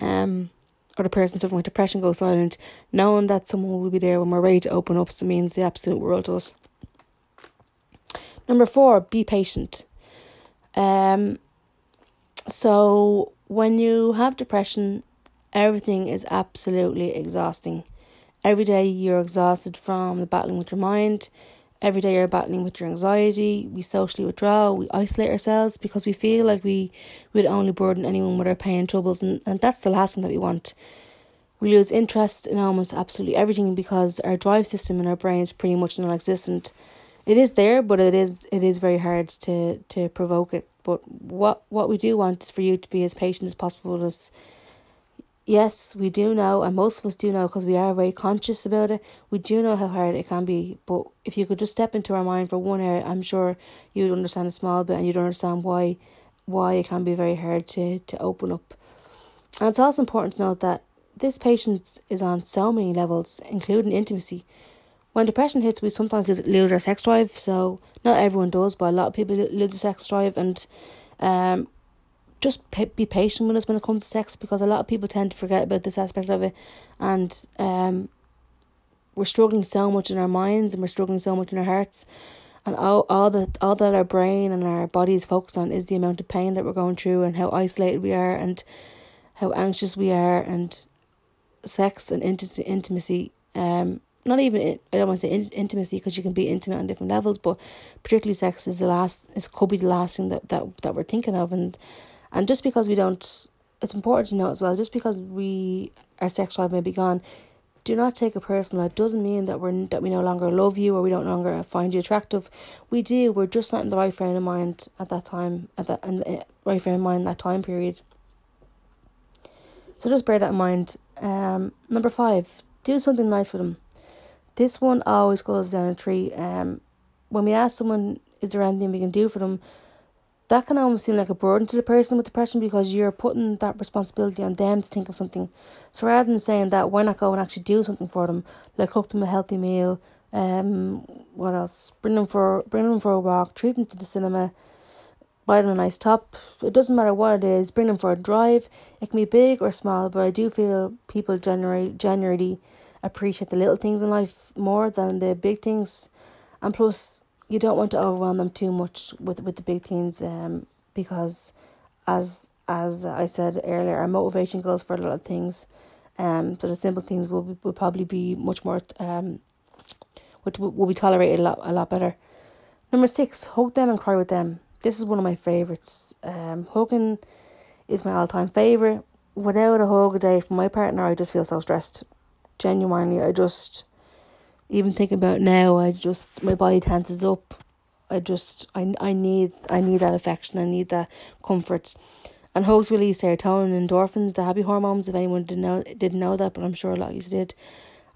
um, 0.00 0.50
or 0.98 1.02
the 1.02 1.10
person 1.10 1.38
suffering 1.38 1.56
with 1.56 1.64
depression 1.64 2.00
goes 2.00 2.18
silent, 2.18 2.58
knowing 2.92 3.26
that 3.26 3.48
someone 3.48 3.80
will 3.80 3.90
be 3.90 3.98
there 3.98 4.20
when 4.20 4.30
we're 4.30 4.40
ready 4.40 4.60
to 4.60 4.68
open 4.68 4.96
up 4.96 5.10
so 5.10 5.26
means 5.26 5.54
the 5.54 5.62
absolute 5.62 5.98
world 5.98 6.26
to 6.26 6.34
us. 6.34 6.54
Number 8.48 8.66
four, 8.66 9.00
be 9.00 9.24
patient. 9.24 9.84
Um, 10.74 11.38
so 12.46 13.32
when 13.48 13.78
you 13.78 14.12
have 14.12 14.36
depression, 14.36 15.02
everything 15.52 16.08
is 16.08 16.26
absolutely 16.30 17.14
exhausting. 17.14 17.84
Every 18.44 18.64
day 18.64 18.86
you're 18.86 19.20
exhausted 19.20 19.76
from 19.76 20.20
the 20.20 20.26
battling 20.26 20.58
with 20.58 20.72
your 20.72 20.80
mind. 20.80 21.28
Every 21.80 22.00
day 22.00 22.14
you're 22.14 22.28
battling 22.28 22.62
with 22.62 22.78
your 22.78 22.88
anxiety, 22.88 23.68
we 23.72 23.82
socially 23.82 24.24
withdraw, 24.24 24.70
we 24.70 24.88
isolate 24.92 25.30
ourselves 25.30 25.76
because 25.76 26.06
we 26.06 26.12
feel 26.12 26.46
like 26.46 26.62
we 26.62 26.92
would 27.32 27.44
only 27.44 27.72
burden 27.72 28.04
anyone 28.04 28.38
with 28.38 28.46
our 28.46 28.54
pain 28.54 28.80
and 28.80 28.88
troubles, 28.88 29.20
and, 29.20 29.40
and 29.46 29.60
that's 29.60 29.80
the 29.80 29.90
last 29.90 30.14
thing 30.14 30.22
that 30.22 30.30
we 30.30 30.38
want. 30.38 30.74
We 31.58 31.70
lose 31.70 31.90
interest 31.90 32.46
in 32.46 32.58
almost 32.58 32.92
absolutely 32.92 33.34
everything 33.34 33.74
because 33.74 34.20
our 34.20 34.36
drive 34.36 34.68
system 34.68 35.00
in 35.00 35.08
our 35.08 35.16
brain 35.16 35.42
is 35.42 35.52
pretty 35.52 35.74
much 35.74 35.98
non 35.98 36.12
existent. 36.12 36.72
It 37.26 37.36
is 37.36 37.52
there, 37.52 37.82
but 37.82 37.98
it 37.98 38.14
is 38.14 38.46
it 38.52 38.62
is 38.62 38.78
very 38.78 38.98
hard 38.98 39.28
to, 39.28 39.78
to 39.78 40.08
provoke 40.08 40.54
it. 40.54 40.68
But 40.84 41.00
what 41.08 41.62
what 41.68 41.88
we 41.88 41.98
do 41.98 42.16
want 42.16 42.42
is 42.42 42.50
for 42.50 42.62
you 42.62 42.76
to 42.76 42.90
be 42.90 43.04
as 43.04 43.14
patient 43.14 43.46
as 43.46 43.54
possible 43.54 43.92
with 43.92 44.04
us 44.04 44.32
yes, 45.44 45.96
we 45.96 46.10
do 46.10 46.34
know, 46.34 46.62
and 46.62 46.76
most 46.76 47.00
of 47.00 47.06
us 47.06 47.16
do 47.16 47.32
know 47.32 47.48
because 47.48 47.66
we 47.66 47.76
are 47.76 47.94
very 47.94 48.12
conscious 48.12 48.64
about 48.66 48.90
it. 48.90 49.04
We 49.30 49.38
do 49.38 49.62
know 49.62 49.76
how 49.76 49.88
hard 49.88 50.14
it 50.14 50.28
can 50.28 50.44
be, 50.44 50.78
but 50.86 51.04
if 51.24 51.36
you 51.36 51.46
could 51.46 51.58
just 51.58 51.72
step 51.72 51.94
into 51.94 52.14
our 52.14 52.24
mind 52.24 52.50
for 52.50 52.58
one 52.58 52.80
hour, 52.80 53.02
I'm 53.04 53.22
sure 53.22 53.56
you'd 53.92 54.12
understand 54.12 54.48
a 54.48 54.52
small 54.52 54.84
bit 54.84 54.96
and 54.96 55.06
you'd 55.06 55.16
understand 55.16 55.64
why 55.64 55.96
why 56.44 56.74
it 56.74 56.88
can 56.88 57.04
be 57.04 57.14
very 57.14 57.36
hard 57.36 57.68
to, 57.68 58.00
to 58.00 58.18
open 58.18 58.50
up. 58.50 58.74
And 59.60 59.68
it's 59.68 59.78
also 59.78 60.02
important 60.02 60.34
to 60.34 60.42
note 60.42 60.60
that 60.60 60.82
this 61.16 61.38
patience 61.38 62.00
is 62.08 62.20
on 62.20 62.44
so 62.44 62.72
many 62.72 62.92
levels, 62.92 63.40
including 63.48 63.92
intimacy. 63.92 64.44
When 65.12 65.26
depression 65.26 65.62
hits, 65.62 65.82
we 65.82 65.90
sometimes 65.90 66.28
lose 66.28 66.72
our 66.72 66.80
sex 66.80 67.02
drive. 67.02 67.38
So 67.38 67.78
not 68.04 68.18
everyone 68.18 68.50
does, 68.50 68.74
but 68.74 68.86
a 68.86 68.92
lot 68.92 69.06
of 69.08 69.14
people 69.14 69.36
lose 69.36 69.70
their 69.70 69.78
sex 69.78 70.06
drive, 70.06 70.36
and 70.36 70.66
um, 71.20 71.68
just 72.42 72.68
be 72.96 73.06
patient 73.06 73.46
with 73.46 73.56
us 73.56 73.68
when 73.68 73.76
it 73.76 73.82
comes 73.82 74.02
to 74.02 74.08
sex 74.08 74.36
because 74.36 74.60
a 74.60 74.66
lot 74.66 74.80
of 74.80 74.88
people 74.88 75.08
tend 75.08 75.30
to 75.30 75.36
forget 75.36 75.62
about 75.62 75.84
this 75.84 75.96
aspect 75.96 76.28
of 76.28 76.42
it 76.42 76.54
and 77.00 77.46
um 77.58 78.08
we're 79.14 79.24
struggling 79.24 79.64
so 79.64 79.90
much 79.90 80.10
in 80.10 80.18
our 80.18 80.28
minds 80.28 80.74
and 80.74 80.82
we're 80.82 80.88
struggling 80.88 81.18
so 81.18 81.36
much 81.36 81.52
in 81.52 81.58
our 81.58 81.64
hearts 81.64 82.04
and 82.66 82.74
all, 82.76 83.06
all 83.08 83.30
that 83.30 83.56
all 83.60 83.76
that 83.76 83.94
our 83.94 84.04
brain 84.04 84.50
and 84.50 84.64
our 84.64 84.86
body 84.86 85.14
is 85.14 85.24
focused 85.24 85.56
on 85.56 85.70
is 85.70 85.86
the 85.86 85.96
amount 85.96 86.20
of 86.20 86.28
pain 86.28 86.54
that 86.54 86.64
we're 86.64 86.72
going 86.72 86.96
through 86.96 87.22
and 87.22 87.36
how 87.36 87.50
isolated 87.50 88.02
we 88.02 88.12
are 88.12 88.34
and 88.34 88.64
how 89.36 89.52
anxious 89.52 89.96
we 89.96 90.10
are 90.10 90.42
and 90.42 90.86
sex 91.64 92.10
and 92.10 92.22
intimacy 92.22 92.62
intimacy 92.64 93.32
um 93.54 94.00
not 94.24 94.40
even 94.40 94.78
I 94.92 94.96
don't 94.96 95.08
want 95.08 95.20
to 95.20 95.26
say 95.26 95.32
in, 95.32 95.48
intimacy 95.50 95.96
because 95.96 96.16
you 96.16 96.22
can 96.22 96.32
be 96.32 96.48
intimate 96.48 96.78
on 96.78 96.86
different 96.86 97.10
levels, 97.10 97.38
but 97.38 97.58
particularly 98.02 98.34
sex 98.34 98.68
is 98.68 98.78
the 98.78 98.86
last. 98.86 99.28
It 99.34 99.48
could 99.52 99.68
be 99.68 99.78
the 99.78 99.88
last 99.88 100.16
thing 100.16 100.28
that, 100.28 100.48
that 100.48 100.76
that 100.82 100.94
we're 100.94 101.02
thinking 101.02 101.34
of, 101.34 101.52
and 101.52 101.76
and 102.32 102.48
just 102.48 102.62
because 102.62 102.88
we 102.88 102.94
don't, 102.94 103.48
it's 103.80 103.94
important 103.94 104.28
to 104.28 104.34
know 104.34 104.50
as 104.50 104.60
well, 104.60 104.76
just 104.76 104.92
because 104.92 105.18
we, 105.18 105.92
our 106.20 106.28
sex 106.28 106.56
drive 106.56 106.72
may 106.72 106.80
be 106.80 106.92
gone, 106.92 107.20
do 107.84 107.96
not 107.96 108.14
take 108.14 108.36
it 108.36 108.40
personal. 108.40 108.86
It 108.86 108.94
doesn't 108.94 109.22
mean 109.22 109.46
that 109.46 109.60
we're 109.60 109.86
that 109.86 110.02
we 110.02 110.10
no 110.10 110.20
longer 110.20 110.50
love 110.50 110.78
you 110.78 110.94
or 110.94 111.02
we 111.02 111.10
don't 111.10 111.26
longer 111.26 111.62
find 111.62 111.92
you 111.92 112.00
attractive. 112.00 112.48
We 112.90 113.02
do. 113.02 113.32
We're 113.32 113.46
just 113.46 113.72
not 113.72 113.82
in 113.82 113.90
the 113.90 113.96
right 113.96 114.14
frame 114.14 114.36
of 114.36 114.42
mind 114.42 114.86
at 114.98 115.08
that 115.08 115.24
time. 115.24 115.68
At 115.76 115.88
that 115.88 116.04
in 116.04 116.18
the 116.18 116.44
right 116.64 116.80
frame 116.80 116.96
of 116.96 117.00
mind 117.00 117.26
that 117.26 117.38
time 117.38 117.62
period. 117.62 118.00
So 119.98 120.08
just 120.10 120.26
bear 120.26 120.38
that 120.38 120.50
in 120.50 120.56
mind. 120.56 120.96
Um, 121.20 121.72
number 121.88 122.08
five, 122.08 122.62
do 122.84 122.98
something 122.98 123.28
nice 123.28 123.50
for 123.50 123.58
them. 123.58 123.76
This 124.56 124.80
one 124.80 125.02
always 125.06 125.42
goes 125.42 125.70
down 125.72 125.88
a 125.88 125.94
tree. 125.94 126.32
Um, 126.34 126.80
when 127.30 127.44
we 127.44 127.52
ask 127.52 127.78
someone, 127.78 128.20
is 128.40 128.50
there 128.50 128.62
anything 128.62 128.92
we 128.92 129.00
can 129.00 129.10
do 129.10 129.28
for 129.28 129.38
them? 129.38 129.60
That 130.52 130.66
can 130.66 130.76
almost 130.76 131.06
seem 131.06 131.16
like 131.16 131.30
a 131.30 131.34
burden 131.34 131.66
to 131.66 131.76
the 131.76 131.82
person 131.82 132.18
with 132.18 132.26
depression 132.26 132.60
because 132.60 132.92
you're 132.92 133.10
putting 133.10 133.56
that 133.56 133.78
responsibility 133.78 134.42
on 134.42 134.52
them 134.52 134.82
to 134.82 134.88
think 134.90 135.08
of 135.08 135.14
something. 135.14 135.48
So 135.92 136.06
rather 136.06 136.30
than 136.30 136.40
saying 136.40 136.68
that, 136.68 136.90
why 136.90 137.04
not 137.04 137.16
go 137.16 137.32
and 137.32 137.40
actually 137.40 137.62
do 137.62 137.82
something 137.82 138.06
for 138.06 138.26
them, 138.26 138.44
like 138.76 138.90
cook 138.90 139.08
them 139.08 139.22
a 139.22 139.26
healthy 139.26 139.56
meal, 139.56 139.98
um, 140.30 141.06
what 141.34 141.54
else? 141.54 141.92
Bring 142.02 142.16
them 142.16 142.26
for 142.26 142.64
bring 142.68 142.84
them 142.84 143.00
for 143.00 143.12
a 143.12 143.18
walk, 143.18 143.54
treat 143.54 143.76
them 143.76 143.86
to 143.86 143.96
the 143.96 144.04
cinema, 144.04 144.52
buy 145.46 145.62
them 145.62 145.70
a 145.70 145.74
nice 145.74 145.96
top. 145.96 146.36
It 146.62 146.74
doesn't 146.74 146.94
matter 146.94 147.14
what 147.14 147.36
it 147.36 147.44
is. 147.44 147.70
Bring 147.70 147.86
them 147.86 147.96
for 147.96 148.12
a 148.12 148.16
drive. 148.16 148.68
It 149.00 149.08
can 149.08 149.16
be 149.16 149.24
big 149.24 149.62
or 149.62 149.72
small, 149.72 150.10
but 150.10 150.20
I 150.20 150.30
do 150.30 150.50
feel 150.50 150.92
people 151.08 151.38
generally 151.38 151.94
generally 151.96 152.60
appreciate 153.02 153.48
the 153.48 153.56
little 153.56 153.76
things 153.76 154.02
in 154.02 154.10
life 154.10 154.52
more 154.54 154.90
than 154.90 155.18
the 155.18 155.34
big 155.34 155.62
things, 155.62 156.10
and 156.60 156.74
plus 156.74 157.24
you 157.52 157.58
don't 157.58 157.76
want 157.76 157.90
to 157.90 157.98
overwhelm 157.98 158.38
them 158.38 158.50
too 158.50 158.72
much 158.72 159.14
with 159.20 159.42
with 159.42 159.56
the 159.56 159.62
big 159.62 159.82
things 159.82 160.22
um 160.22 160.66
because 160.94 161.52
as 162.06 162.48
as 162.66 163.04
I 163.04 163.26
said 163.26 163.60
earlier 163.64 163.96
our 163.96 164.08
motivation 164.08 164.60
goes 164.62 164.82
for 164.82 164.94
a 164.94 164.98
lot 164.98 165.12
of 165.12 165.22
things. 165.22 165.66
Um 166.18 166.58
so 166.58 166.66
the 166.66 166.74
simple 166.74 167.02
things 167.02 167.28
will 167.28 167.58
will 167.62 167.72
probably 167.72 168.04
be 168.04 168.34
much 168.34 168.64
more 168.64 168.80
um 168.98 169.40
which 170.44 170.58
will, 170.58 170.70
will 170.70 170.86
be 170.86 170.94
tolerated 170.94 171.40
a 171.40 171.42
lot 171.42 171.58
a 171.62 171.72
lot 171.72 171.90
better. 171.90 172.16
Number 172.90 173.06
six 173.06 173.44
hug 173.44 173.74
them 173.74 173.90
and 173.90 174.00
cry 174.00 174.16
with 174.16 174.28
them. 174.28 174.60
This 174.82 174.98
is 174.98 175.04
one 175.04 175.18
of 175.18 175.24
my 175.24 175.34
favorites. 175.34 176.14
Um 176.22 176.66
hugging 176.72 177.18
is 177.88 178.04
my 178.04 178.12
all-time 178.12 178.48
favorite. 178.48 179.02
Without 179.34 179.80
a 179.80 179.86
hug 179.86 180.16
a 180.16 180.18
day 180.18 180.40
from 180.40 180.56
my 180.56 180.68
partner 180.68 181.04
I 181.04 181.14
just 181.14 181.32
feel 181.32 181.44
so 181.44 181.60
stressed. 181.60 182.04
Genuinely 182.58 183.20
I 183.20 183.32
just 183.32 183.84
even 184.72 184.90
thinking 184.90 185.18
about 185.18 185.40
now, 185.40 185.76
I 185.76 185.92
just 185.92 186.42
my 186.42 186.54
body 186.54 186.80
tenses 186.80 187.22
up. 187.22 187.62
I 188.10 188.20
just 188.20 188.68
I 188.74 188.94
I 189.00 189.12
need 189.12 189.52
I 189.68 189.80
need 189.82 190.00
that 190.00 190.14
affection. 190.14 190.58
I 190.58 190.64
need 190.64 190.88
that 190.88 191.10
comfort. 191.44 191.94
And 192.54 192.64
hugs 192.64 192.90
release 192.90 193.20
serotonin 193.20 193.76
and 193.76 193.88
endorphins, 193.88 194.34
the 194.34 194.44
happy 194.44 194.62
hormones. 194.62 195.08
If 195.08 195.14
anyone 195.14 195.44
didn't 195.44 195.62
know 195.62 195.82
didn't 195.82 196.20
know 196.20 196.36
that, 196.38 196.54
but 196.54 196.64
I'm 196.64 196.74
sure 196.74 196.92
a 196.92 196.96
lot 196.96 197.10
of 197.10 197.16
you 197.16 197.22
did. 197.22 197.54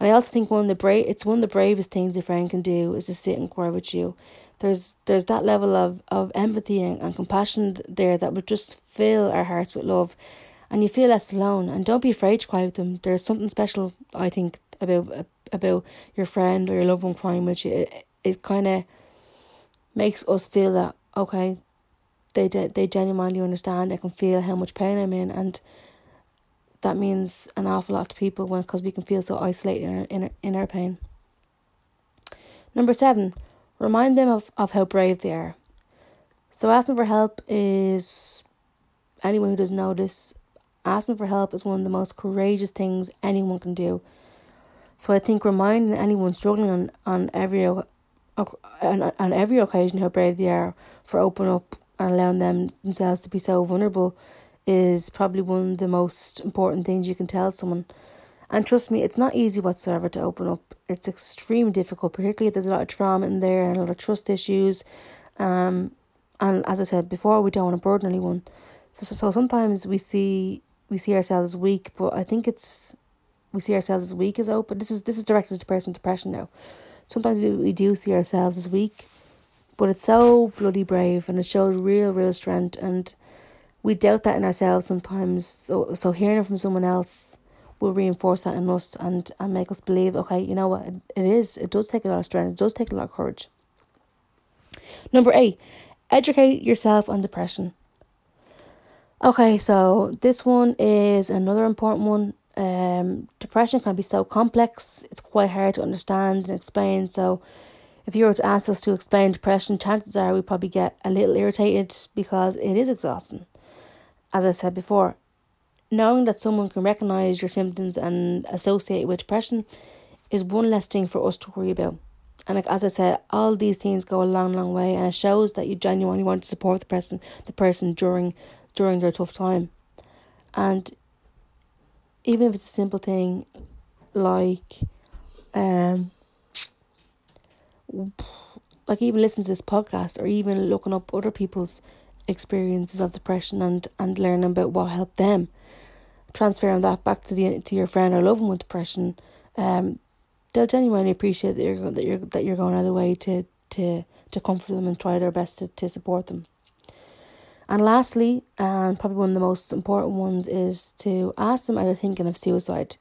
And 0.00 0.08
I 0.08 0.12
also 0.12 0.32
think 0.32 0.50
one 0.50 0.62
of 0.62 0.68
the 0.68 0.75
brave 0.75 1.04
it's 1.06 1.26
one 1.26 1.38
of 1.38 1.42
the 1.42 1.56
bravest 1.58 1.90
things 1.90 2.16
a 2.16 2.22
friend 2.22 2.48
can 2.48 2.62
do 2.62 2.94
is 2.94 3.06
to 3.06 3.14
sit 3.14 3.38
and 3.38 3.50
cry 3.50 3.68
with 3.68 3.94
you. 3.94 4.16
There's 4.60 4.96
there's 5.04 5.26
that 5.26 5.44
level 5.44 5.76
of, 5.76 6.02
of 6.08 6.32
empathy 6.34 6.82
and, 6.82 7.00
and 7.02 7.14
compassion 7.14 7.76
there 7.86 8.16
that 8.16 8.32
would 8.32 8.46
just 8.46 8.80
fill 8.80 9.30
our 9.30 9.44
hearts 9.44 9.75
with 9.75 9.84
love 9.84 10.16
and 10.70 10.82
you 10.82 10.88
feel 10.88 11.10
less 11.10 11.32
alone 11.32 11.68
and 11.68 11.84
don't 11.84 12.02
be 12.02 12.10
afraid 12.10 12.40
to 12.40 12.48
cry 12.48 12.64
with 12.64 12.75
them. 12.75 12.96
There's 13.02 13.25
something 13.25 13.50
special 13.50 13.92
I 14.14 14.30
think 14.30 14.58
about 14.80 15.26
about 15.52 15.84
your 16.14 16.26
friend 16.26 16.68
or 16.68 16.74
your 16.74 16.84
loved 16.84 17.02
one 17.02 17.14
crying 17.14 17.44
with 17.44 17.64
you, 17.64 17.72
it, 17.72 18.06
it 18.24 18.42
kind 18.42 18.66
of 18.66 18.84
makes 19.94 20.26
us 20.28 20.46
feel 20.46 20.72
that 20.74 20.94
okay, 21.16 21.56
they 22.34 22.48
they 22.48 22.86
genuinely 22.86 23.40
understand. 23.40 23.92
I 23.92 23.96
can 23.96 24.10
feel 24.10 24.42
how 24.42 24.56
much 24.56 24.74
pain 24.74 24.98
I'm 24.98 25.12
in, 25.12 25.30
and 25.30 25.60
that 26.82 26.96
means 26.96 27.48
an 27.56 27.66
awful 27.66 27.94
lot 27.94 28.10
to 28.10 28.16
people 28.16 28.46
because 28.46 28.82
we 28.82 28.92
can 28.92 29.02
feel 29.02 29.22
so 29.22 29.38
isolated 29.38 29.84
in 29.84 29.98
our, 29.98 30.04
in 30.04 30.22
our, 30.22 30.30
in 30.42 30.56
our 30.56 30.66
pain. 30.66 30.98
Number 32.74 32.92
seven, 32.92 33.34
remind 33.78 34.16
them 34.16 34.28
of, 34.28 34.50
of 34.56 34.72
how 34.72 34.84
brave 34.84 35.18
they 35.20 35.32
are. 35.32 35.56
So 36.50 36.70
asking 36.70 36.96
for 36.96 37.06
help 37.06 37.40
is 37.48 38.44
anyone 39.22 39.50
who 39.50 39.56
doesn't 39.56 39.76
know 39.76 39.94
this, 39.94 40.34
asking 40.84 41.16
for 41.16 41.26
help 41.26 41.54
is 41.54 41.64
one 41.64 41.80
of 41.80 41.84
the 41.84 41.90
most 41.90 42.16
courageous 42.16 42.70
things 42.70 43.10
anyone 43.22 43.58
can 43.58 43.74
do. 43.74 44.00
So 44.98 45.12
I 45.12 45.18
think 45.18 45.44
reminding 45.44 45.96
anyone 45.96 46.32
struggling 46.32 46.70
on, 46.70 46.90
on 47.04 47.30
every 47.34 47.66
on, 47.66 47.82
on 48.38 49.32
every 49.32 49.58
occasion 49.58 49.98
how 49.98 50.08
brave 50.08 50.36
they 50.36 50.48
are 50.48 50.74
for 51.04 51.20
opening 51.20 51.52
up 51.52 51.76
and 51.98 52.12
allowing 52.12 52.38
them 52.38 52.70
themselves 52.82 53.22
to 53.22 53.30
be 53.30 53.38
so 53.38 53.64
vulnerable 53.64 54.16
is 54.66 55.10
probably 55.10 55.40
one 55.40 55.72
of 55.72 55.78
the 55.78 55.88
most 55.88 56.40
important 56.40 56.84
things 56.84 57.08
you 57.08 57.14
can 57.14 57.26
tell 57.26 57.52
someone. 57.52 57.84
And 58.50 58.66
trust 58.66 58.90
me, 58.90 59.02
it's 59.02 59.18
not 59.18 59.34
easy 59.34 59.60
whatsoever 59.60 60.08
to 60.10 60.20
open 60.20 60.46
up. 60.46 60.74
It's 60.88 61.08
extremely 61.08 61.72
difficult, 61.72 62.12
particularly 62.12 62.48
if 62.48 62.54
there's 62.54 62.66
a 62.66 62.70
lot 62.70 62.82
of 62.82 62.88
trauma 62.88 63.26
in 63.26 63.40
there 63.40 63.68
and 63.68 63.76
a 63.76 63.80
lot 63.80 63.90
of 63.90 63.96
trust 63.96 64.30
issues. 64.30 64.84
Um, 65.38 65.92
and 66.40 66.64
as 66.66 66.80
I 66.80 66.84
said 66.84 67.08
before, 67.08 67.42
we 67.42 67.50
don't 67.50 67.64
want 67.64 67.76
to 67.76 67.82
burden 67.82 68.08
anyone. 68.08 68.42
So, 68.92 69.04
so, 69.04 69.14
so 69.14 69.30
sometimes 69.30 69.86
we 69.86 69.98
see 69.98 70.62
we 70.88 70.98
see 70.98 71.14
ourselves 71.14 71.54
as 71.54 71.56
weak, 71.56 71.90
but 71.96 72.14
I 72.14 72.22
think 72.22 72.46
it's 72.46 72.94
we 73.56 73.60
see 73.60 73.75
ourselves 73.75 74.04
as 74.04 74.14
weak 74.14 74.38
as 74.38 74.48
open. 74.48 74.78
This 74.78 74.90
is 74.90 75.02
this 75.02 75.18
is 75.18 75.25
directed 75.25 75.58
to 75.58 75.66
person 75.66 75.90
with 75.90 75.98
depression 76.00 76.30
now. 76.30 76.48
Sometimes 77.06 77.40
we, 77.40 77.50
we 77.50 77.72
do 77.72 77.94
see 77.94 78.12
ourselves 78.12 78.56
as 78.56 78.68
weak, 78.68 79.08
but 79.76 79.88
it's 79.88 80.02
so 80.04 80.52
bloody 80.56 80.84
brave 80.84 81.28
and 81.28 81.38
it 81.38 81.46
shows 81.46 81.76
real, 81.76 82.12
real 82.12 82.32
strength 82.32 82.76
and 82.76 83.14
we 83.82 83.94
doubt 83.94 84.25
that 84.25 84.36
in 84.36 84.44
ourselves 84.44 84.86
sometimes. 84.86 85.46
So 85.46 85.94
so 85.94 86.12
hearing 86.12 86.38
it 86.38 86.46
from 86.46 86.58
someone 86.58 86.84
else 86.84 87.38
will 87.80 87.92
reinforce 87.92 88.44
that 88.44 88.54
in 88.54 88.68
us 88.70 88.96
and, 88.96 89.30
and 89.38 89.52
make 89.52 89.70
us 89.70 89.80
believe, 89.80 90.16
okay, 90.16 90.40
you 90.40 90.54
know 90.54 90.68
what, 90.68 90.86
it, 90.86 90.94
it 91.14 91.25
is, 91.25 91.56
it 91.56 91.70
does 91.70 91.88
take 91.88 92.04
a 92.04 92.08
lot 92.08 92.20
of 92.20 92.25
strength, 92.25 92.52
it 92.52 92.58
does 92.58 92.72
take 92.72 92.90
a 92.90 92.94
lot 92.94 93.04
of 93.04 93.12
courage. 93.12 93.48
Number 95.12 95.30
eight, 95.34 95.58
educate 96.10 96.62
yourself 96.62 97.08
on 97.08 97.20
depression. 97.20 97.75
Okay, 99.22 99.56
so 99.58 100.16
this 100.20 100.44
one 100.44 100.75
is 100.78 101.30
another 101.30 101.64
important 101.64 102.06
one. 102.06 102.34
Um, 102.96 103.28
depression 103.38 103.80
can 103.80 103.96
be 103.96 104.02
so 104.02 104.24
complex, 104.24 105.04
it's 105.10 105.20
quite 105.20 105.50
hard 105.50 105.74
to 105.74 105.82
understand 105.82 106.48
and 106.48 106.56
explain. 106.56 107.08
So, 107.08 107.42
if 108.06 108.14
you 108.14 108.24
were 108.24 108.34
to 108.34 108.46
ask 108.46 108.68
us 108.68 108.80
to 108.82 108.92
explain 108.92 109.32
depression, 109.32 109.78
chances 109.78 110.16
are 110.16 110.32
we 110.32 110.40
probably 110.42 110.68
get 110.68 110.96
a 111.04 111.10
little 111.10 111.36
irritated 111.36 111.96
because 112.14 112.56
it 112.56 112.76
is 112.76 112.88
exhausting. 112.88 113.46
As 114.32 114.46
I 114.46 114.52
said 114.52 114.74
before, 114.74 115.16
knowing 115.90 116.24
that 116.24 116.40
someone 116.40 116.68
can 116.68 116.82
recognize 116.82 117.42
your 117.42 117.48
symptoms 117.48 117.96
and 117.96 118.46
associate 118.46 119.06
with 119.06 119.18
depression 119.18 119.64
is 120.30 120.44
one 120.44 120.70
less 120.70 120.86
thing 120.86 121.06
for 121.06 121.26
us 121.26 121.36
to 121.38 121.52
worry 121.56 121.70
about. 121.70 121.96
And 122.46 122.56
like 122.56 122.66
as 122.68 122.84
I 122.84 122.88
said, 122.88 123.18
all 123.30 123.56
these 123.56 123.76
things 123.76 124.04
go 124.04 124.22
a 124.22 124.24
long, 124.24 124.52
long 124.52 124.72
way, 124.72 124.94
and 124.94 125.06
it 125.06 125.14
shows 125.14 125.54
that 125.54 125.66
you 125.66 125.74
genuinely 125.74 126.22
want 126.22 126.42
to 126.42 126.48
support 126.48 126.80
the 126.80 126.86
person, 126.86 127.20
the 127.46 127.52
person 127.52 127.92
during 127.92 128.34
during 128.74 129.00
their 129.00 129.12
tough 129.12 129.32
time. 129.32 129.70
And 130.54 130.90
even 132.26 132.49
if 132.49 132.56
it's 132.56 132.66
a 132.66 132.68
simple 132.68 132.99
thing 132.99 133.47
like 134.12 134.80
um 135.54 136.11
like 138.87 139.00
even 139.00 139.21
listening 139.21 139.45
to 139.45 139.50
this 139.50 139.62
podcast 139.62 140.21
or 140.21 140.26
even 140.26 140.66
looking 140.66 140.92
up 140.92 141.14
other 141.14 141.30
people's 141.30 141.80
experiences 142.28 143.00
of 143.00 143.12
depression 143.12 143.62
and, 143.62 143.88
and 143.99 144.18
learning 144.18 144.50
about 144.50 144.73
what 144.73 144.87
helped 144.87 145.16
them. 145.16 145.49
Transferring 146.35 146.80
that 146.83 147.04
back 147.04 147.23
to 147.25 147.35
the 147.35 147.61
to 147.61 147.75
your 147.75 147.87
friend 147.87 148.12
or 148.12 148.21
loved 148.21 148.42
one 148.42 148.50
with 148.50 148.59
depression 148.59 149.16
um 149.56 149.99
they'll 150.52 150.66
genuinely 150.66 151.11
appreciate 151.11 151.56
that 151.56 151.62
you're 151.62 151.90
that 151.90 152.04
you're 152.04 152.18
that 152.18 152.45
you're 152.45 152.56
going 152.56 152.75
out 152.75 152.80
of 152.80 152.85
the 152.87 152.92
way 152.92 153.14
to 153.14 153.45
to 153.71 154.04
to 154.30 154.40
comfort 154.40 154.75
them 154.75 154.87
and 154.87 155.00
try 155.00 155.18
their 155.18 155.30
best 155.30 155.59
to, 155.59 155.68
to 155.68 155.88
support 155.88 156.26
them 156.26 156.45
and 157.68 157.80
lastly, 157.80 158.42
and 158.58 158.99
probably 158.99 159.18
one 159.18 159.30
of 159.30 159.35
the 159.35 159.40
most 159.40 159.73
important 159.73 160.14
ones, 160.14 160.46
is 160.46 160.92
to 160.99 161.35
ask 161.37 161.66
them 161.66 161.78
are 161.78 161.85
they 161.85 161.94
thinking 161.94 162.26
of 162.26 162.37
suicide. 162.37 162.96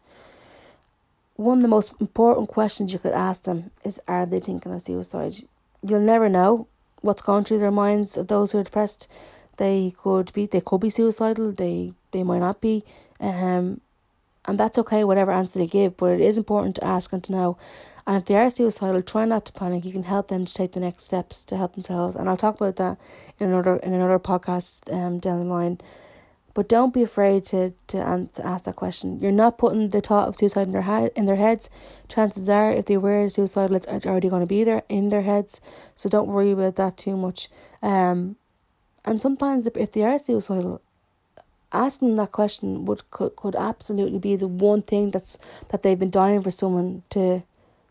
One 1.35 1.59
of 1.59 1.61
the 1.61 1.67
most 1.67 1.93
important 1.99 2.47
questions 2.47 2.93
you 2.93 2.99
could 2.99 3.11
ask 3.11 3.43
them 3.43 3.71
is 3.83 3.99
are 4.07 4.25
they 4.25 4.39
thinking 4.39 4.73
of 4.73 4.81
suicide? 4.81 5.35
You'll 5.83 5.99
never 5.99 6.29
know 6.29 6.67
what's 7.01 7.21
going 7.21 7.43
through 7.43 7.59
their 7.59 7.71
minds 7.71 8.17
of 8.17 8.27
those 8.27 8.51
who 8.51 8.59
are 8.59 8.63
depressed. 8.63 9.11
They 9.57 9.93
could 9.97 10.33
be 10.33 10.47
they 10.47 10.61
could 10.61 10.81
be 10.81 10.89
suicidal, 10.89 11.51
they 11.51 11.91
they 12.11 12.23
might 12.23 12.39
not 12.39 12.59
be. 12.59 12.83
Um 13.19 13.81
and 14.47 14.59
that's 14.59 14.77
okay, 14.77 15.03
whatever 15.03 15.31
answer 15.31 15.59
they 15.59 15.67
give, 15.67 15.97
but 15.97 16.11
it 16.11 16.21
is 16.21 16.37
important 16.37 16.75
to 16.75 16.83
ask 16.85 17.11
and 17.13 17.23
to 17.25 17.31
know 17.31 17.57
and 18.07 18.17
if 18.17 18.25
they 18.25 18.35
are 18.35 18.49
suicidal, 18.49 19.01
try 19.01 19.25
not 19.25 19.45
to 19.45 19.53
panic. 19.53 19.83
You 19.85 19.91
can 19.91 20.03
help 20.03 20.27
them 20.27 20.45
to 20.45 20.53
take 20.53 20.73
the 20.73 20.79
next 20.79 21.05
steps 21.05 21.43
to 21.45 21.57
help 21.57 21.73
themselves. 21.73 22.15
And 22.15 22.29
I'll 22.29 22.37
talk 22.37 22.55
about 22.55 22.75
that 22.75 22.97
in 23.39 23.47
another 23.47 23.77
in 23.77 23.93
another 23.93 24.19
podcast 24.19 24.93
um 24.93 25.19
down 25.19 25.39
the 25.39 25.45
line. 25.45 25.79
But 26.53 26.69
don't 26.69 26.93
be 26.93 27.03
afraid 27.03 27.43
to 27.45 27.73
to, 27.87 27.97
um, 27.97 28.29
to 28.29 28.45
ask 28.45 28.65
that 28.65 28.77
question. 28.77 29.19
You're 29.19 29.31
not 29.31 29.57
putting 29.57 29.89
the 29.89 30.01
thought 30.01 30.29
of 30.29 30.35
suicide 30.35 30.67
in 30.67 30.73
their 30.73 30.83
head 30.83 31.11
in 31.15 31.25
their 31.25 31.35
heads. 31.35 31.69
Chances 32.07 32.49
are, 32.49 32.71
if 32.71 32.85
they 32.85 32.95
were 32.95 33.27
suicidal, 33.27 33.75
it's, 33.75 33.87
it's 33.87 34.05
already 34.05 34.29
going 34.29 34.41
to 34.41 34.47
be 34.47 34.63
there 34.63 34.83
in 34.87 35.09
their 35.09 35.23
heads. 35.23 35.59
So 35.95 36.07
don't 36.07 36.29
worry 36.29 36.51
about 36.51 36.75
that 36.75 36.97
too 36.97 37.17
much. 37.17 37.49
Um, 37.81 38.37
and 39.03 39.21
sometimes 39.21 39.67
if, 39.67 39.91
they 39.91 40.03
are 40.03 40.17
suicidal, 40.17 40.81
asking 41.71 42.09
them 42.09 42.17
that 42.17 42.31
question 42.31 42.85
would 42.85 43.09
could, 43.11 43.35
could 43.35 43.55
absolutely 43.55 44.19
be 44.19 44.35
the 44.35 44.47
one 44.47 44.81
thing 44.81 45.11
that's 45.11 45.37
that 45.69 45.81
they've 45.81 45.99
been 45.99 46.09
dying 46.09 46.41
for 46.41 46.51
someone 46.51 47.03
to 47.09 47.43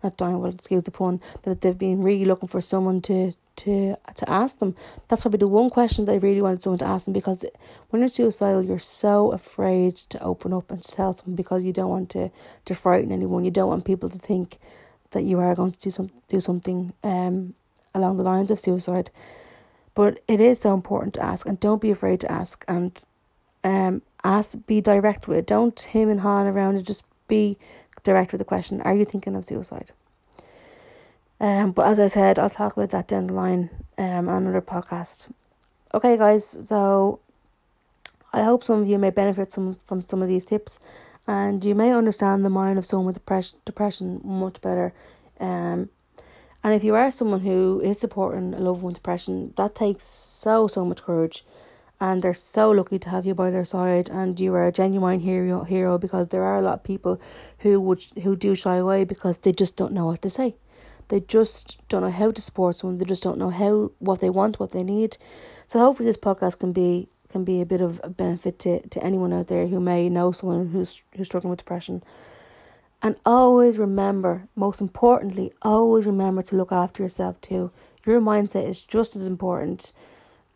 not 0.04 0.16
dying, 0.16 0.38
well, 0.40 0.52
excuse 0.52 0.84
the 0.84 0.90
pun, 0.90 1.20
that 1.42 1.60
they've 1.62 1.76
been 1.76 2.02
really 2.02 2.24
looking 2.24 2.48
for 2.48 2.60
someone 2.60 3.00
to 3.02 3.32
to 3.56 3.96
to 4.14 4.30
ask 4.30 4.58
them. 4.58 4.74
That's 5.08 5.22
probably 5.22 5.38
the 5.38 5.48
one 5.48 5.70
question 5.70 6.04
they 6.04 6.18
really 6.18 6.42
wanted 6.42 6.62
someone 6.62 6.78
to 6.78 6.86
ask 6.86 7.06
them 7.06 7.14
because 7.14 7.44
when 7.90 8.00
you're 8.00 8.08
suicidal, 8.08 8.62
you're 8.62 8.78
so 8.78 9.32
afraid 9.32 9.96
to 9.96 10.22
open 10.22 10.52
up 10.52 10.70
and 10.70 10.82
tell 10.82 11.12
someone 11.12 11.36
because 11.36 11.64
you 11.64 11.72
don't 11.72 11.90
want 11.90 12.10
to 12.10 12.30
to 12.64 12.74
frighten 12.74 13.12
anyone. 13.12 13.44
You 13.44 13.50
don't 13.50 13.68
want 13.68 13.84
people 13.84 14.08
to 14.08 14.18
think 14.18 14.58
that 15.10 15.22
you 15.22 15.38
are 15.38 15.54
going 15.54 15.72
to 15.72 15.78
do 15.78 15.90
some 15.90 16.10
do 16.28 16.40
something 16.40 16.92
um 17.02 17.54
along 17.94 18.16
the 18.16 18.24
lines 18.24 18.50
of 18.50 18.60
suicide. 18.60 19.10
But 19.94 20.20
it 20.26 20.40
is 20.40 20.60
so 20.60 20.74
important 20.74 21.14
to 21.14 21.22
ask, 21.22 21.46
and 21.46 21.60
don't 21.60 21.80
be 21.80 21.92
afraid 21.92 22.20
to 22.20 22.32
ask, 22.32 22.64
and 22.66 23.04
um 23.62 24.02
ask 24.24 24.66
be 24.66 24.80
direct 24.80 25.28
with 25.28 25.38
it. 25.38 25.46
Don't 25.46 25.78
him 25.80 26.08
and 26.08 26.20
han 26.20 26.46
around 26.46 26.76
it. 26.76 26.82
Just 26.86 27.04
be 27.28 27.56
direct 28.04 28.32
with 28.32 28.38
the 28.38 28.44
question 28.44 28.80
Are 28.82 28.94
you 28.94 29.04
thinking 29.04 29.34
of 29.34 29.44
suicide? 29.44 29.90
Um, 31.40 31.72
but 31.72 31.86
as 31.86 31.98
I 31.98 32.06
said, 32.06 32.38
I'll 32.38 32.48
talk 32.48 32.76
about 32.76 32.90
that 32.90 33.08
down 33.08 33.26
the 33.26 33.32
line 33.32 33.70
um, 33.98 34.28
on 34.28 34.44
another 34.44 34.62
podcast. 34.62 35.32
Okay, 35.92 36.16
guys, 36.16 36.46
so 36.68 37.18
I 38.32 38.42
hope 38.42 38.62
some 38.62 38.82
of 38.82 38.88
you 38.88 38.98
may 38.98 39.10
benefit 39.10 39.52
some 39.52 39.74
from 39.74 40.00
some 40.00 40.22
of 40.22 40.28
these 40.28 40.44
tips 40.44 40.78
and 41.26 41.64
you 41.64 41.74
may 41.74 41.92
understand 41.92 42.44
the 42.44 42.50
mind 42.50 42.78
of 42.78 42.86
someone 42.86 43.06
with 43.06 43.24
depression, 43.64 44.20
much 44.22 44.60
better. 44.60 44.92
Um, 45.40 45.90
and 46.62 46.74
if 46.74 46.84
you 46.84 46.94
are 46.94 47.10
someone 47.10 47.40
who 47.40 47.80
is 47.84 47.98
supporting 48.00 48.54
a 48.54 48.58
loved 48.58 48.82
one 48.82 48.86
with 48.86 48.94
depression, 48.94 49.52
that 49.56 49.74
takes 49.74 50.04
so, 50.04 50.66
so 50.66 50.84
much 50.84 51.02
courage 51.02 51.44
and 52.04 52.20
they're 52.20 52.34
so 52.34 52.70
lucky 52.70 52.98
to 52.98 53.08
have 53.08 53.24
you 53.24 53.34
by 53.34 53.50
their 53.50 53.64
side 53.64 54.10
and 54.10 54.38
you 54.38 54.54
are 54.54 54.66
a 54.66 54.72
genuine 54.72 55.20
hero 55.20 55.64
hero 55.64 55.96
because 55.96 56.28
there 56.28 56.42
are 56.42 56.58
a 56.58 56.60
lot 56.60 56.80
of 56.80 56.84
people 56.84 57.18
who 57.60 57.80
would 57.80 58.04
who 58.22 58.36
do 58.36 58.54
shy 58.54 58.76
away 58.76 59.04
because 59.04 59.38
they 59.38 59.52
just 59.52 59.74
don't 59.76 59.92
know 59.92 60.04
what 60.04 60.20
to 60.20 60.28
say. 60.28 60.54
They 61.08 61.20
just 61.20 61.78
don't 61.88 62.02
know 62.02 62.10
how 62.10 62.30
to 62.30 62.42
support 62.42 62.76
someone 62.76 62.98
they 62.98 63.06
just 63.06 63.22
don't 63.22 63.38
know 63.38 63.48
how 63.48 63.92
what 64.00 64.20
they 64.20 64.28
want 64.28 64.60
what 64.60 64.72
they 64.72 64.82
need. 64.82 65.16
So 65.66 65.78
hopefully 65.78 66.06
this 66.06 66.18
podcast 66.28 66.58
can 66.58 66.72
be 66.74 67.08
can 67.30 67.42
be 67.42 67.62
a 67.62 67.66
bit 67.72 67.80
of 67.80 68.00
a 68.04 68.10
benefit 68.10 68.58
to, 68.60 68.86
to 68.86 69.02
anyone 69.02 69.32
out 69.32 69.48
there 69.48 69.66
who 69.66 69.80
may 69.80 70.10
know 70.10 70.30
someone 70.30 70.68
who's 70.68 71.02
who's 71.16 71.28
struggling 71.28 71.50
with 71.52 71.64
depression. 71.64 72.02
And 73.00 73.16
always 73.24 73.78
remember 73.78 74.46
most 74.54 74.82
importantly 74.82 75.52
always 75.62 76.04
remember 76.04 76.42
to 76.42 76.56
look 76.56 76.72
after 76.72 77.02
yourself 77.02 77.40
too. 77.40 77.70
Your 78.04 78.20
mindset 78.20 78.68
is 78.68 78.82
just 78.82 79.16
as 79.16 79.26
important 79.26 79.92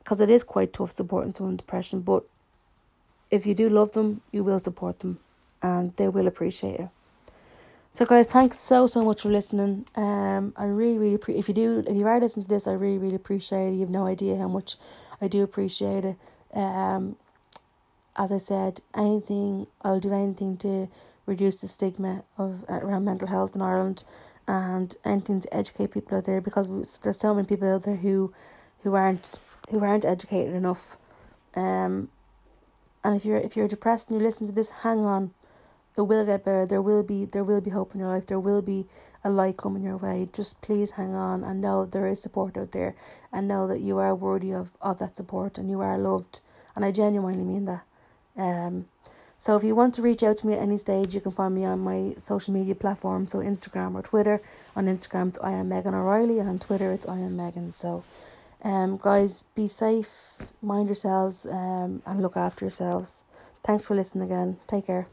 because 0.08 0.22
it 0.22 0.30
is 0.30 0.42
quite 0.42 0.72
tough 0.72 0.90
supporting 0.90 1.34
someone 1.34 1.52
with 1.52 1.60
depression. 1.60 2.00
But 2.00 2.24
if 3.30 3.44
you 3.44 3.54
do 3.54 3.68
love 3.68 3.92
them, 3.92 4.22
you 4.32 4.42
will 4.42 4.58
support 4.58 5.00
them, 5.00 5.18
and 5.62 5.94
they 5.96 6.08
will 6.08 6.26
appreciate 6.26 6.80
it. 6.80 6.88
So, 7.90 8.06
guys, 8.06 8.26
thanks 8.26 8.58
so 8.58 8.86
so 8.86 9.04
much 9.04 9.20
for 9.20 9.28
listening. 9.28 9.84
Um, 9.96 10.54
I 10.56 10.64
really 10.64 10.96
really 10.96 11.18
pre- 11.18 11.36
if 11.36 11.46
you 11.46 11.52
do 11.52 11.84
if 11.86 11.94
you 11.94 12.06
are 12.06 12.18
listening 12.18 12.44
to 12.44 12.48
this, 12.48 12.66
I 12.66 12.72
really 12.72 12.96
really 12.96 13.16
appreciate 13.16 13.68
it. 13.68 13.72
You 13.74 13.80
have 13.80 13.90
no 13.90 14.06
idea 14.06 14.38
how 14.38 14.48
much 14.48 14.76
I 15.20 15.28
do 15.28 15.42
appreciate 15.42 16.04
it. 16.06 16.16
Um, 16.54 17.16
as 18.16 18.32
I 18.32 18.38
said, 18.38 18.80
anything 18.94 19.66
I'll 19.82 20.00
do 20.00 20.14
anything 20.14 20.56
to 20.58 20.88
reduce 21.26 21.60
the 21.60 21.68
stigma 21.68 22.22
of 22.38 22.64
around 22.70 23.04
mental 23.04 23.28
health 23.28 23.54
in 23.54 23.60
Ireland, 23.60 24.04
and 24.46 24.96
anything 25.04 25.40
to 25.40 25.54
educate 25.54 25.90
people 25.92 26.16
out 26.16 26.24
there 26.24 26.40
because 26.40 26.66
there's 27.00 27.20
so 27.20 27.34
many 27.34 27.46
people 27.46 27.68
out 27.70 27.82
there 27.82 27.96
who 27.96 28.32
who 28.84 28.94
aren't 28.94 29.42
who 29.70 29.80
aren't 29.84 30.04
educated 30.04 30.54
enough 30.54 30.96
um 31.54 32.08
And 33.04 33.16
if 33.16 33.24
you're 33.24 33.38
if 33.38 33.56
you're 33.56 33.68
depressed 33.68 34.10
and 34.10 34.20
you 34.20 34.26
listen 34.26 34.46
to 34.46 34.52
this, 34.52 34.70
hang 34.82 35.04
on. 35.04 35.32
It 35.96 36.02
will 36.02 36.24
get 36.24 36.44
better. 36.44 36.66
There 36.66 36.82
will 36.82 37.02
be 37.02 37.24
there 37.24 37.44
will 37.44 37.60
be 37.60 37.70
hope 37.70 37.94
in 37.94 38.00
your 38.00 38.08
life. 38.08 38.26
There 38.26 38.40
will 38.40 38.62
be 38.62 38.86
a 39.24 39.30
light 39.30 39.56
coming 39.56 39.82
your 39.82 39.96
way. 39.96 40.28
Just 40.32 40.60
please 40.62 40.92
hang 40.92 41.14
on 41.14 41.42
and 41.44 41.60
know 41.60 41.84
there 41.84 42.06
is 42.06 42.22
support 42.22 42.56
out 42.56 42.72
there 42.72 42.94
and 43.32 43.48
know 43.48 43.66
that 43.66 43.80
you 43.80 43.98
are 43.98 44.14
worthy 44.14 44.52
of, 44.52 44.70
of 44.80 44.98
that 44.98 45.16
support 45.16 45.58
and 45.58 45.68
you 45.70 45.80
are 45.80 45.98
loved. 45.98 46.40
And 46.74 46.84
I 46.84 46.92
genuinely 46.92 47.44
mean 47.44 47.64
that. 47.66 47.84
Um 48.36 48.86
so 49.40 49.56
if 49.56 49.62
you 49.62 49.74
want 49.76 49.94
to 49.94 50.02
reach 50.02 50.22
out 50.24 50.38
to 50.38 50.46
me 50.46 50.54
at 50.54 50.60
any 50.60 50.78
stage, 50.78 51.14
you 51.14 51.20
can 51.20 51.30
find 51.30 51.54
me 51.54 51.64
on 51.64 51.78
my 51.78 52.14
social 52.18 52.52
media 52.52 52.74
platforms, 52.74 53.30
so 53.30 53.38
Instagram 53.38 53.94
or 53.94 54.02
Twitter. 54.02 54.42
On 54.74 54.86
Instagram, 54.86 55.28
it's 55.28 55.38
I 55.40 55.52
am 55.52 55.68
Megan 55.68 55.94
O'Reilly, 55.94 56.40
and 56.40 56.48
on 56.48 56.58
Twitter, 56.58 56.90
it's 56.92 57.06
I 57.06 57.18
am 57.18 57.36
Megan. 57.36 57.72
So, 57.72 58.02
um, 58.62 58.98
guys, 59.00 59.44
be 59.54 59.68
safe, 59.68 60.38
mind 60.60 60.86
yourselves, 60.88 61.46
um, 61.46 62.02
and 62.06 62.22
look 62.22 62.36
after 62.36 62.64
yourselves. 62.64 63.24
Thanks 63.64 63.84
for 63.84 63.94
listening 63.94 64.30
again. 64.30 64.58
Take 64.66 64.86
care. 64.86 65.08